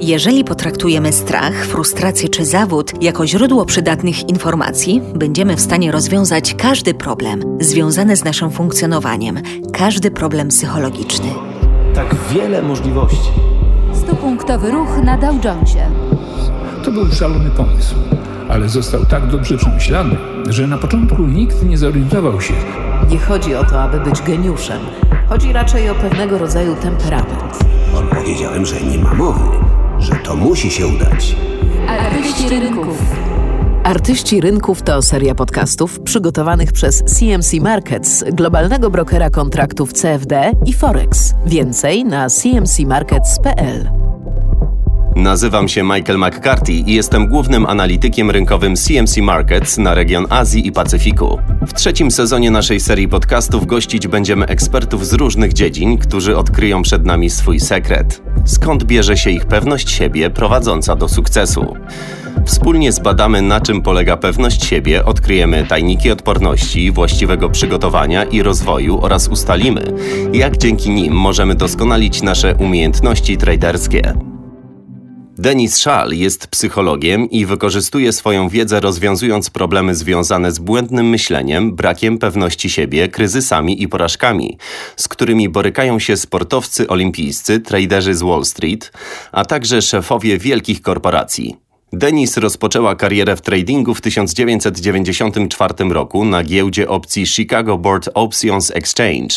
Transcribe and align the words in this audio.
Jeżeli 0.00 0.44
potraktujemy 0.44 1.12
strach, 1.12 1.54
frustrację 1.54 2.28
czy 2.28 2.44
zawód 2.44 3.02
jako 3.02 3.26
źródło 3.26 3.64
przydatnych 3.64 4.28
informacji, 4.28 5.02
będziemy 5.14 5.56
w 5.56 5.60
stanie 5.60 5.92
rozwiązać 5.92 6.54
każdy 6.54 6.94
problem 6.94 7.42
związany 7.60 8.16
z 8.16 8.24
naszym 8.24 8.50
funkcjonowaniem, 8.50 9.40
każdy 9.72 10.10
problem 10.10 10.48
psychologiczny. 10.48 11.26
Tak 11.94 12.14
wiele 12.34 12.62
możliwości. 12.62 13.30
Stupunktowy 13.92 14.70
ruch 14.70 14.88
na 15.04 15.18
Dow 15.18 15.44
Jonesie. 15.44 15.90
To 16.84 16.92
był 16.92 17.12
szalony 17.12 17.50
pomysł, 17.50 17.94
ale 18.48 18.68
został 18.68 19.06
tak 19.06 19.30
dobrze 19.30 19.58
przemyślany, 19.58 20.16
że 20.48 20.66
na 20.66 20.78
początku 20.78 21.22
nikt 21.22 21.64
nie 21.64 21.78
zorientował 21.78 22.40
się. 22.40 22.54
Nie 23.10 23.18
chodzi 23.18 23.54
o 23.54 23.64
to, 23.64 23.82
aby 23.82 24.00
być 24.10 24.22
geniuszem. 24.22 24.80
Chodzi 25.28 25.52
raczej 25.52 25.90
o 25.90 25.94
pewnego 25.94 26.38
rodzaju 26.38 26.74
temperament. 26.74 27.58
Powiedziałem, 28.10 28.66
że 28.66 28.80
nie 28.80 28.98
ma 28.98 29.14
mowy, 29.14 29.40
że 29.98 30.14
to 30.14 30.36
musi 30.36 30.70
się 30.70 30.86
udać. 30.86 31.36
Artyści 31.88 32.48
rynków. 32.48 33.16
Artyści 33.84 34.40
Rynków 34.40 34.82
to 34.82 35.02
seria 35.02 35.34
podcastów 35.34 36.00
przygotowanych 36.00 36.72
przez 36.72 37.02
CMC 37.04 37.52
Markets, 37.60 38.24
globalnego 38.32 38.90
brokera 38.90 39.30
kontraktów 39.30 39.92
CFD 39.92 40.52
i 40.66 40.72
Forex. 40.72 41.34
Więcej 41.46 42.04
na 42.04 42.28
cmcmarkets.pl. 42.28 43.90
Nazywam 45.16 45.68
się 45.68 45.82
Michael 45.82 46.18
McCarthy 46.18 46.72
i 46.72 46.94
jestem 46.94 47.28
głównym 47.28 47.66
analitykiem 47.66 48.30
rynkowym 48.30 48.76
CMC 48.76 49.16
Markets 49.16 49.78
na 49.78 49.94
region 49.94 50.26
Azji 50.30 50.66
i 50.66 50.72
Pacyfiku. 50.72 51.38
W 51.68 51.72
trzecim 51.74 52.10
sezonie 52.10 52.50
naszej 52.50 52.80
serii 52.80 53.08
podcastów 53.08 53.66
gościć 53.66 54.08
będziemy 54.08 54.46
ekspertów 54.46 55.06
z 55.06 55.12
różnych 55.12 55.52
dziedzin, 55.52 55.98
którzy 55.98 56.36
odkryją 56.36 56.82
przed 56.82 57.06
nami 57.06 57.30
swój 57.30 57.60
sekret. 57.60 58.22
Skąd 58.44 58.84
bierze 58.84 59.16
się 59.16 59.30
ich 59.30 59.46
pewność 59.46 59.90
siebie 59.90 60.30
prowadząca 60.30 60.96
do 60.96 61.08
sukcesu? 61.08 61.76
Wspólnie 62.44 62.92
zbadamy, 62.92 63.42
na 63.42 63.60
czym 63.60 63.82
polega 63.82 64.16
pewność 64.16 64.64
siebie, 64.64 65.04
odkryjemy 65.04 65.66
tajniki 65.68 66.10
odporności, 66.10 66.90
właściwego 66.90 67.48
przygotowania 67.48 68.24
i 68.24 68.42
rozwoju 68.42 68.98
oraz 69.02 69.28
ustalimy, 69.28 69.82
jak 70.32 70.56
dzięki 70.56 70.90
nim 70.90 71.14
możemy 71.14 71.54
doskonalić 71.54 72.22
nasze 72.22 72.54
umiejętności 72.54 73.36
traderskie. 73.36 74.14
Denis 75.38 75.76
Schall 75.76 76.12
jest 76.12 76.46
psychologiem 76.46 77.30
i 77.30 77.46
wykorzystuje 77.46 78.12
swoją 78.12 78.48
wiedzę 78.48 78.80
rozwiązując 78.80 79.50
problemy 79.50 79.94
związane 79.94 80.52
z 80.52 80.58
błędnym 80.58 81.08
myśleniem, 81.08 81.76
brakiem 81.76 82.18
pewności 82.18 82.70
siebie, 82.70 83.08
kryzysami 83.08 83.82
i 83.82 83.88
porażkami, 83.88 84.58
z 84.96 85.08
którymi 85.08 85.48
borykają 85.48 85.98
się 85.98 86.16
sportowcy 86.16 86.88
olimpijscy, 86.88 87.60
traderzy 87.60 88.14
z 88.14 88.22
Wall 88.22 88.44
Street, 88.44 88.92
a 89.32 89.44
także 89.44 89.82
szefowie 89.82 90.38
wielkich 90.38 90.82
korporacji. 90.82 91.67
Denis 91.92 92.36
rozpoczęła 92.36 92.96
karierę 92.96 93.36
w 93.36 93.40
tradingu 93.40 93.94
w 93.94 94.00
1994 94.00 95.74
roku 95.90 96.24
na 96.24 96.42
giełdzie 96.42 96.88
opcji 96.88 97.26
Chicago 97.26 97.78
Board 97.78 98.08
Options 98.14 98.70
Exchange, 98.70 99.34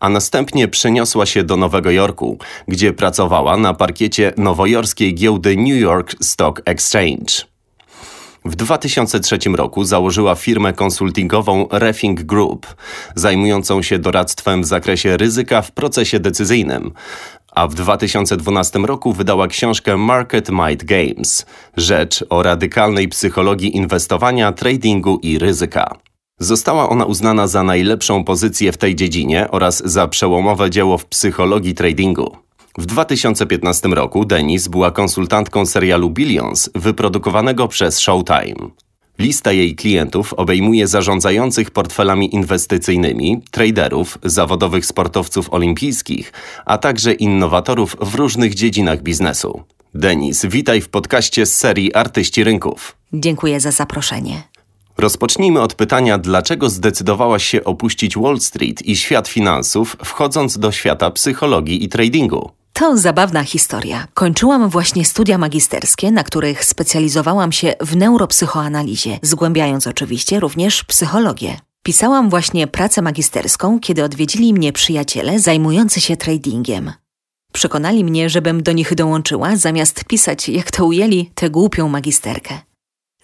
a 0.00 0.08
następnie 0.08 0.68
przeniosła 0.68 1.26
się 1.26 1.44
do 1.44 1.56
Nowego 1.56 1.90
Jorku, 1.90 2.38
gdzie 2.68 2.92
pracowała 2.92 3.56
na 3.56 3.74
parkiecie 3.74 4.32
nowojorskiej 4.36 5.14
giełdy 5.14 5.56
New 5.56 5.80
York 5.80 6.14
Stock 6.20 6.62
Exchange. 6.64 7.46
W 8.44 8.56
2003 8.56 9.38
roku 9.54 9.84
założyła 9.84 10.34
firmę 10.34 10.72
konsultingową 10.72 11.68
Refing 11.70 12.22
Group, 12.22 12.66
zajmującą 13.14 13.82
się 13.82 13.98
doradztwem 13.98 14.62
w 14.62 14.66
zakresie 14.66 15.16
ryzyka 15.16 15.62
w 15.62 15.72
procesie 15.72 16.20
decyzyjnym, 16.20 16.92
a 17.56 17.66
w 17.66 17.74
2012 17.74 18.78
roku 18.78 19.12
wydała 19.12 19.48
książkę 19.48 19.96
Market 19.96 20.50
Might 20.50 20.84
Games 20.84 21.46
Rzecz 21.76 22.24
o 22.30 22.42
radykalnej 22.42 23.08
psychologii 23.08 23.76
inwestowania, 23.76 24.52
tradingu 24.52 25.18
i 25.22 25.38
ryzyka. 25.38 25.96
Została 26.40 26.88
ona 26.88 27.04
uznana 27.04 27.46
za 27.46 27.62
najlepszą 27.62 28.24
pozycję 28.24 28.72
w 28.72 28.76
tej 28.76 28.94
dziedzinie 28.94 29.50
oraz 29.50 29.82
za 29.84 30.08
przełomowe 30.08 30.70
dzieło 30.70 30.98
w 30.98 31.06
psychologii 31.06 31.74
tradingu. 31.74 32.36
W 32.78 32.86
2015 32.86 33.88
roku 33.88 34.24
Denis 34.24 34.68
była 34.68 34.90
konsultantką 34.90 35.66
serialu 35.66 36.10
Billions 36.10 36.70
wyprodukowanego 36.74 37.68
przez 37.68 38.00
Showtime. 38.00 38.85
Lista 39.18 39.52
jej 39.52 39.74
klientów 39.74 40.32
obejmuje 40.34 40.86
zarządzających 40.86 41.70
portfelami 41.70 42.34
inwestycyjnymi, 42.34 43.42
traderów, 43.50 44.18
zawodowych 44.24 44.86
sportowców 44.86 45.52
olimpijskich, 45.52 46.32
a 46.66 46.78
także 46.78 47.12
innowatorów 47.12 47.96
w 48.00 48.14
różnych 48.14 48.54
dziedzinach 48.54 49.02
biznesu. 49.02 49.62
Denis, 49.94 50.46
witaj 50.46 50.80
w 50.80 50.88
podcaście 50.88 51.46
z 51.46 51.56
serii 51.56 51.94
Artyści 51.94 52.44
Rynków. 52.44 52.96
Dziękuję 53.12 53.60
za 53.60 53.70
zaproszenie. 53.70 54.42
Rozpocznijmy 54.98 55.60
od 55.60 55.74
pytania, 55.74 56.18
dlaczego 56.18 56.70
zdecydowałaś 56.70 57.46
się 57.46 57.64
opuścić 57.64 58.16
Wall 58.16 58.40
Street 58.40 58.82
i 58.82 58.96
świat 58.96 59.28
finansów, 59.28 59.96
wchodząc 60.04 60.58
do 60.58 60.72
świata 60.72 61.10
psychologii 61.10 61.84
i 61.84 61.88
tradingu? 61.88 62.50
To 62.78 62.96
zabawna 62.96 63.42
historia. 63.42 64.06
Kończyłam 64.14 64.68
właśnie 64.68 65.04
studia 65.04 65.38
magisterskie, 65.38 66.10
na 66.10 66.24
których 66.24 66.64
specjalizowałam 66.64 67.52
się 67.52 67.74
w 67.80 67.96
neuropsychoanalizie, 67.96 69.18
zgłębiając 69.22 69.86
oczywiście 69.86 70.40
również 70.40 70.84
psychologię. 70.84 71.56
Pisałam 71.82 72.30
właśnie 72.30 72.66
pracę 72.66 73.02
magisterską, 73.02 73.80
kiedy 73.80 74.04
odwiedzili 74.04 74.54
mnie 74.54 74.72
przyjaciele 74.72 75.40
zajmujący 75.40 76.00
się 76.00 76.16
tradingiem. 76.16 76.92
Przekonali 77.52 78.04
mnie, 78.04 78.30
żebym 78.30 78.62
do 78.62 78.72
nich 78.72 78.94
dołączyła, 78.94 79.56
zamiast 79.56 80.04
pisać, 80.04 80.48
jak 80.48 80.70
to 80.70 80.86
ujęli, 80.86 81.30
tę 81.34 81.50
głupią 81.50 81.88
magisterkę. 81.88 82.65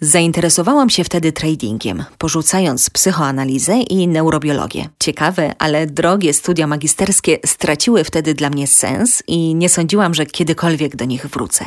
Zainteresowałam 0.05 0.91
się 0.91 1.05
wtedy 1.05 1.33
tradingiem, 1.33 2.05
porzucając 2.19 2.91
psychoanalizę 2.91 3.81
i 3.81 4.09
neurobiologię. 4.09 4.89
Ciekawe, 5.01 5.55
ale 5.59 5.87
drogie 5.87 6.35
studia 6.35 6.67
magisterskie 6.67 7.39
straciły 7.47 8.05
wtedy 8.05 8.35
dla 8.35 8.51
mnie 8.51 8.67
sens 8.67 9.23
i 9.27 9.55
nie 9.55 9.69
sądziłam, 9.69 10.15
że 10.15 10.27
kiedykolwiek 10.27 10.97
do 10.97 11.05
nich 11.05 11.27
wrócę. 11.27 11.65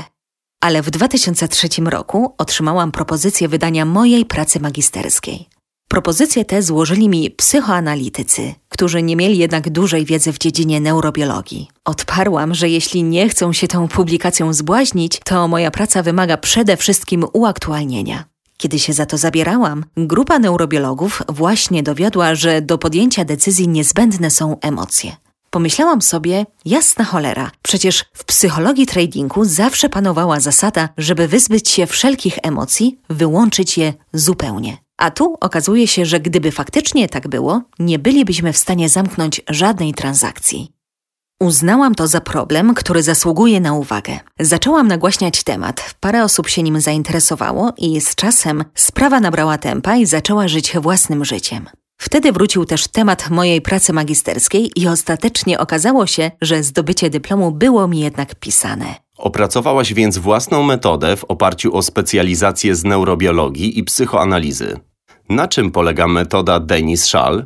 Ale 0.61 0.81
w 0.81 0.89
2003 0.89 1.67
roku 1.85 2.35
otrzymałam 2.37 2.91
propozycję 2.91 3.47
wydania 3.47 3.85
mojej 3.85 4.25
pracy 4.25 4.59
magisterskiej. 4.59 5.49
Propozycję 5.95 6.45
tę 6.45 6.63
złożyli 6.63 7.09
mi 7.09 7.31
psychoanalitycy, 7.31 8.53
którzy 8.69 9.03
nie 9.03 9.15
mieli 9.15 9.37
jednak 9.37 9.69
dużej 9.69 10.05
wiedzy 10.05 10.33
w 10.33 10.37
dziedzinie 10.37 10.81
neurobiologii. 10.81 11.67
Odparłam, 11.85 12.53
że 12.53 12.69
jeśli 12.69 13.03
nie 13.03 13.29
chcą 13.29 13.53
się 13.53 13.67
tą 13.67 13.87
publikacją 13.87 14.53
zbłaźnić, 14.53 15.19
to 15.25 15.47
moja 15.47 15.71
praca 15.71 16.03
wymaga 16.03 16.37
przede 16.37 16.77
wszystkim 16.77 17.25
uaktualnienia. 17.33 18.23
Kiedy 18.57 18.79
się 18.79 18.93
za 18.93 19.05
to 19.05 19.17
zabierałam, 19.17 19.85
grupa 19.97 20.39
neurobiologów 20.39 21.23
właśnie 21.29 21.83
dowiodła, 21.83 22.35
że 22.35 22.61
do 22.61 22.77
podjęcia 22.77 23.25
decyzji 23.25 23.67
niezbędne 23.67 24.31
są 24.31 24.59
emocje. 24.61 25.15
Pomyślałam 25.49 26.01
sobie, 26.01 26.45
jasna 26.65 27.05
cholera, 27.05 27.51
przecież 27.61 28.05
w 28.13 28.23
psychologii 28.23 28.85
tradingu 28.85 29.45
zawsze 29.45 29.89
panowała 29.89 30.39
zasada, 30.39 30.89
żeby 30.97 31.27
wyzbyć 31.27 31.69
się 31.69 31.87
wszelkich 31.87 32.37
emocji, 32.43 32.99
wyłączyć 33.09 33.77
je 33.77 33.93
zupełnie. 34.13 34.84
A 34.97 35.11
tu 35.11 35.37
okazuje 35.41 35.87
się, 35.87 36.05
że 36.05 36.19
gdyby 36.19 36.51
faktycznie 36.51 37.09
tak 37.09 37.27
było, 37.27 37.61
nie 37.79 37.99
bylibyśmy 37.99 38.53
w 38.53 38.57
stanie 38.57 38.89
zamknąć 38.89 39.41
żadnej 39.49 39.93
transakcji. 39.93 40.71
Uznałam 41.39 41.95
to 41.95 42.07
za 42.07 42.21
problem, 42.21 42.73
który 42.73 43.03
zasługuje 43.03 43.59
na 43.59 43.73
uwagę. 43.73 44.19
Zaczęłam 44.39 44.87
nagłaśniać 44.87 45.43
temat, 45.43 45.95
parę 45.99 46.23
osób 46.23 46.49
się 46.49 46.63
nim 46.63 46.81
zainteresowało 46.81 47.73
i 47.77 48.01
z 48.01 48.15
czasem 48.15 48.63
sprawa 48.75 49.19
nabrała 49.19 49.57
tempa 49.57 49.95
i 49.95 50.05
zaczęła 50.05 50.47
żyć 50.47 50.77
własnym 50.77 51.25
życiem. 51.25 51.69
Wtedy 51.97 52.31
wrócił 52.31 52.65
też 52.65 52.87
temat 52.87 53.29
mojej 53.29 53.61
pracy 53.61 53.93
magisterskiej 53.93 54.71
i 54.75 54.87
ostatecznie 54.87 55.59
okazało 55.59 56.07
się, 56.07 56.31
że 56.41 56.63
zdobycie 56.63 57.09
dyplomu 57.09 57.51
było 57.51 57.87
mi 57.87 57.99
jednak 57.99 58.35
pisane. 58.35 58.95
Opracowałaś 59.17 59.93
więc 59.93 60.17
własną 60.17 60.63
metodę 60.63 61.17
w 61.17 61.23
oparciu 61.23 61.75
o 61.75 61.81
specjalizację 61.81 62.75
z 62.75 62.83
neurobiologii 62.83 63.79
i 63.79 63.83
psychoanalizy. 63.83 64.79
Na 65.29 65.47
czym 65.47 65.71
polega 65.71 66.07
metoda 66.07 66.59
Denis 66.59 67.03
Schall? 67.05 67.45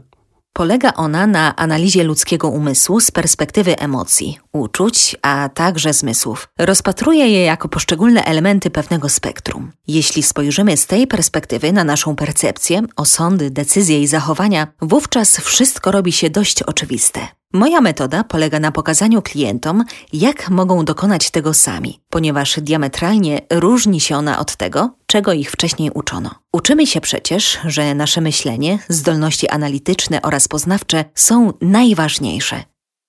Polega 0.53 0.93
ona 0.93 1.27
na 1.27 1.55
analizie 1.55 2.03
ludzkiego 2.03 2.47
umysłu 2.49 2.99
z 2.99 3.11
perspektywy 3.11 3.77
emocji, 3.77 4.37
uczuć, 4.53 5.15
a 5.21 5.49
także 5.53 5.93
zmysłów. 5.93 6.47
Rozpatruje 6.57 7.27
je 7.27 7.43
jako 7.43 7.69
poszczególne 7.69 8.23
elementy 8.23 8.69
pewnego 8.69 9.09
spektrum. 9.09 9.71
Jeśli 9.87 10.23
spojrzymy 10.23 10.77
z 10.77 10.87
tej 10.87 11.07
perspektywy 11.07 11.71
na 11.71 11.83
naszą 11.83 12.15
percepcję, 12.15 12.81
osądy, 12.95 13.51
decyzje 13.51 14.01
i 14.01 14.07
zachowania, 14.07 14.67
wówczas 14.81 15.37
wszystko 15.37 15.91
robi 15.91 16.11
się 16.11 16.29
dość 16.29 16.63
oczywiste. 16.63 17.38
Moja 17.53 17.81
metoda 17.81 18.23
polega 18.23 18.59
na 18.59 18.71
pokazaniu 18.71 19.21
klientom, 19.21 19.83
jak 20.13 20.49
mogą 20.49 20.85
dokonać 20.85 21.31
tego 21.31 21.53
sami, 21.53 21.99
ponieważ 22.09 22.59
diametralnie 22.61 23.41
różni 23.49 23.99
się 23.99 24.17
ona 24.17 24.39
od 24.39 24.55
tego, 24.55 24.95
czego 25.05 25.33
ich 25.33 25.51
wcześniej 25.51 25.91
uczono. 25.93 26.35
Uczymy 26.53 26.87
się 26.87 27.01
przecież, 27.01 27.59
że 27.65 27.95
nasze 27.95 28.21
myślenie, 28.21 28.79
zdolności 28.89 29.47
analityczne 29.47 30.21
oraz 30.21 30.47
poznawcze 30.47 31.05
są 31.15 31.53
najważniejsze. 31.61 32.63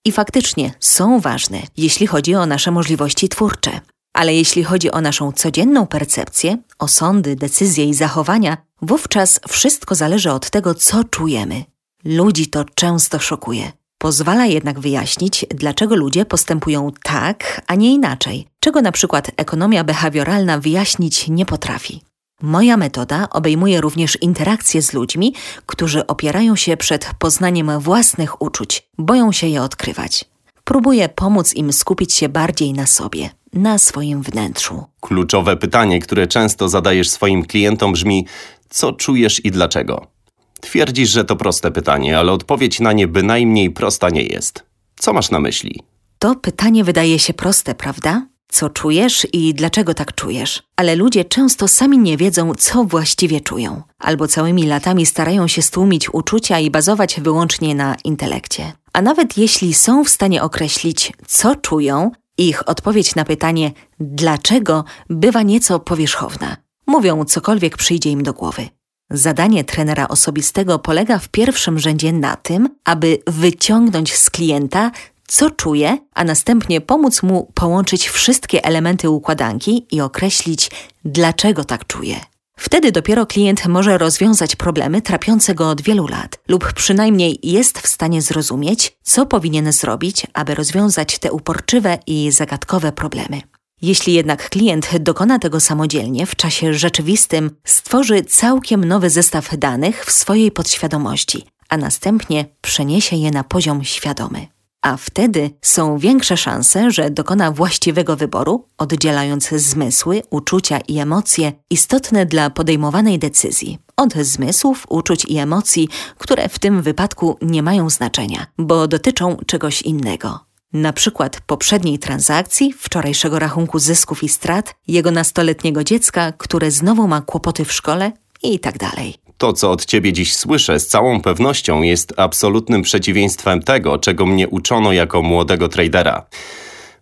I 0.04 0.12
faktycznie 0.12 0.72
są 0.80 1.20
ważne, 1.20 1.62
jeśli 1.76 2.06
chodzi 2.06 2.34
o 2.34 2.46
nasze 2.46 2.70
możliwości 2.70 3.28
twórcze. 3.28 3.80
Ale 4.12 4.34
jeśli 4.34 4.64
chodzi 4.64 4.90
o 4.90 5.00
naszą 5.00 5.32
codzienną 5.32 5.86
percepcję, 5.86 6.56
osądy, 6.78 7.36
decyzje 7.36 7.84
i 7.84 7.94
zachowania, 7.94 8.56
wówczas 8.82 9.40
wszystko 9.48 9.94
zależy 9.94 10.32
od 10.32 10.50
tego, 10.50 10.74
co 10.74 11.04
czujemy. 11.04 11.64
Ludzi 12.04 12.46
to 12.46 12.64
często 12.74 13.18
szokuje. 13.18 13.72
Pozwala 14.02 14.46
jednak 14.46 14.80
wyjaśnić, 14.80 15.46
dlaczego 15.50 15.96
ludzie 15.96 16.24
postępują 16.24 16.92
tak, 17.02 17.62
a 17.66 17.74
nie 17.74 17.94
inaczej, 17.94 18.46
czego 18.60 18.82
na 18.82 18.92
przykład 18.92 19.30
ekonomia 19.36 19.84
behawioralna 19.84 20.58
wyjaśnić 20.58 21.28
nie 21.28 21.46
potrafi. 21.46 22.00
Moja 22.42 22.76
metoda 22.76 23.28
obejmuje 23.30 23.80
również 23.80 24.18
interakcje 24.20 24.82
z 24.82 24.92
ludźmi, 24.92 25.34
którzy 25.66 26.06
opierają 26.06 26.56
się 26.56 26.76
przed 26.76 27.10
poznaniem 27.18 27.80
własnych 27.80 28.42
uczuć, 28.42 28.82
boją 28.98 29.32
się 29.32 29.46
je 29.46 29.62
odkrywać. 29.62 30.24
Próbuję 30.64 31.08
pomóc 31.08 31.54
im 31.54 31.72
skupić 31.72 32.14
się 32.14 32.28
bardziej 32.28 32.72
na 32.72 32.86
sobie, 32.86 33.30
na 33.52 33.78
swoim 33.78 34.22
wnętrzu. 34.22 34.84
Kluczowe 35.00 35.56
pytanie, 35.56 36.00
które 36.00 36.26
często 36.26 36.68
zadajesz 36.68 37.10
swoim 37.10 37.44
klientom 37.44 37.92
brzmi: 37.92 38.26
co 38.70 38.92
czujesz 38.92 39.44
i 39.44 39.50
dlaczego? 39.50 40.19
Twierdzisz, 40.60 41.10
że 41.10 41.24
to 41.24 41.36
proste 41.36 41.70
pytanie, 41.70 42.18
ale 42.18 42.32
odpowiedź 42.32 42.80
na 42.80 42.92
nie 42.92 43.08
bynajmniej 43.08 43.70
prosta 43.70 44.10
nie 44.10 44.22
jest. 44.22 44.64
Co 44.96 45.12
masz 45.12 45.30
na 45.30 45.40
myśli? 45.40 45.82
To 46.18 46.34
pytanie 46.34 46.84
wydaje 46.84 47.18
się 47.18 47.34
proste, 47.34 47.74
prawda? 47.74 48.26
Co 48.48 48.70
czujesz 48.70 49.26
i 49.32 49.54
dlaczego 49.54 49.94
tak 49.94 50.14
czujesz? 50.14 50.62
Ale 50.76 50.96
ludzie 50.96 51.24
często 51.24 51.68
sami 51.68 51.98
nie 51.98 52.16
wiedzą, 52.16 52.54
co 52.54 52.84
właściwie 52.84 53.40
czują, 53.40 53.82
albo 53.98 54.28
całymi 54.28 54.66
latami 54.66 55.06
starają 55.06 55.48
się 55.48 55.62
stłumić 55.62 56.14
uczucia 56.14 56.58
i 56.58 56.70
bazować 56.70 57.20
wyłącznie 57.20 57.74
na 57.74 57.96
intelekcie. 58.04 58.72
A 58.92 59.02
nawet 59.02 59.38
jeśli 59.38 59.74
są 59.74 60.04
w 60.04 60.08
stanie 60.08 60.42
określić, 60.42 61.12
co 61.26 61.56
czują, 61.56 62.10
ich 62.38 62.68
odpowiedź 62.68 63.14
na 63.14 63.24
pytanie 63.24 63.72
dlaczego 64.00 64.84
bywa 65.10 65.42
nieco 65.42 65.80
powierzchowna. 65.80 66.56
Mówią 66.86 67.24
cokolwiek 67.24 67.76
przyjdzie 67.76 68.10
im 68.10 68.22
do 68.22 68.32
głowy. 68.32 68.68
Zadanie 69.10 69.64
trenera 69.64 70.08
osobistego 70.08 70.78
polega 70.78 71.18
w 71.18 71.28
pierwszym 71.28 71.78
rzędzie 71.78 72.12
na 72.12 72.36
tym, 72.36 72.68
aby 72.84 73.18
wyciągnąć 73.26 74.14
z 74.14 74.30
klienta, 74.30 74.90
co 75.28 75.50
czuje, 75.50 75.98
a 76.14 76.24
następnie 76.24 76.80
pomóc 76.80 77.22
mu 77.22 77.52
połączyć 77.54 78.08
wszystkie 78.08 78.64
elementy 78.64 79.10
układanki 79.10 79.86
i 79.90 80.00
określić, 80.00 80.70
dlaczego 81.04 81.64
tak 81.64 81.86
czuje. 81.86 82.20
Wtedy 82.56 82.92
dopiero 82.92 83.26
klient 83.26 83.66
może 83.66 83.98
rozwiązać 83.98 84.56
problemy 84.56 85.02
trapiące 85.02 85.54
go 85.54 85.70
od 85.70 85.82
wielu 85.82 86.06
lat, 86.06 86.38
lub 86.48 86.72
przynajmniej 86.72 87.38
jest 87.42 87.78
w 87.78 87.88
stanie 87.88 88.22
zrozumieć, 88.22 88.96
co 89.02 89.26
powinien 89.26 89.72
zrobić, 89.72 90.26
aby 90.34 90.54
rozwiązać 90.54 91.18
te 91.18 91.32
uporczywe 91.32 91.98
i 92.06 92.30
zagadkowe 92.30 92.92
problemy. 92.92 93.40
Jeśli 93.82 94.14
jednak 94.14 94.50
klient 94.50 94.98
dokona 94.98 95.38
tego 95.38 95.60
samodzielnie 95.60 96.26
w 96.26 96.36
czasie 96.36 96.74
rzeczywistym, 96.74 97.50
stworzy 97.64 98.22
całkiem 98.22 98.84
nowy 98.84 99.10
zestaw 99.10 99.58
danych 99.58 100.04
w 100.04 100.10
swojej 100.12 100.50
podświadomości, 100.50 101.46
a 101.68 101.76
następnie 101.76 102.44
przeniesie 102.60 103.16
je 103.16 103.30
na 103.30 103.44
poziom 103.44 103.84
świadomy. 103.84 104.46
A 104.82 104.96
wtedy 104.96 105.50
są 105.62 105.98
większe 105.98 106.36
szanse, 106.36 106.90
że 106.90 107.10
dokona 107.10 107.52
właściwego 107.52 108.16
wyboru, 108.16 108.68
oddzielając 108.78 109.48
zmysły, 109.48 110.22
uczucia 110.30 110.78
i 110.88 110.98
emocje 110.98 111.52
istotne 111.70 112.26
dla 112.26 112.50
podejmowanej 112.50 113.18
decyzji 113.18 113.78
od 113.96 114.14
zmysłów, 114.14 114.86
uczuć 114.88 115.24
i 115.24 115.38
emocji, 115.38 115.88
które 116.18 116.48
w 116.48 116.58
tym 116.58 116.82
wypadku 116.82 117.38
nie 117.42 117.62
mają 117.62 117.90
znaczenia, 117.90 118.46
bo 118.58 118.88
dotyczą 118.88 119.36
czegoś 119.46 119.82
innego 119.82 120.49
na 120.72 120.92
przykład 120.92 121.40
poprzedniej 121.46 121.98
transakcji, 121.98 122.72
wczorajszego 122.78 123.38
rachunku 123.38 123.78
zysków 123.78 124.22
i 124.22 124.28
strat, 124.28 124.74
jego 124.88 125.10
nastoletniego 125.10 125.84
dziecka, 125.84 126.32
które 126.32 126.70
znowu 126.70 127.08
ma 127.08 127.20
kłopoty 127.20 127.64
w 127.64 127.72
szkole 127.72 128.12
i 128.42 128.60
tak 128.60 128.78
dalej. 128.78 129.14
To, 129.38 129.52
co 129.52 129.70
od 129.70 129.84
ciebie 129.84 130.12
dziś 130.12 130.36
słyszę, 130.36 130.80
z 130.80 130.86
całą 130.86 131.20
pewnością 131.20 131.82
jest 131.82 132.14
absolutnym 132.16 132.82
przeciwieństwem 132.82 133.62
tego, 133.62 133.98
czego 133.98 134.26
mnie 134.26 134.48
uczono 134.48 134.92
jako 134.92 135.22
młodego 135.22 135.68
tradera. 135.68 136.26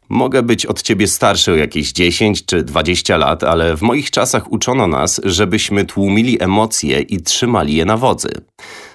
Mogę 0.09 0.43
być 0.43 0.67
od 0.67 0.83
ciebie 0.83 1.07
starszy 1.07 1.53
o 1.53 1.57
jakieś 1.57 1.93
10 1.93 2.45
czy 2.45 2.63
20 2.63 3.17
lat, 3.17 3.45
ale 3.45 3.77
w 3.77 3.83
moich 3.83 4.11
czasach 4.11 4.53
uczono 4.53 4.87
nas, 4.87 5.21
żebyśmy 5.25 5.85
tłumili 5.85 6.43
emocje 6.43 7.01
i 7.01 7.23
trzymali 7.23 7.77
je 7.77 7.85
na 7.85 7.97
wodzy. 7.97 8.31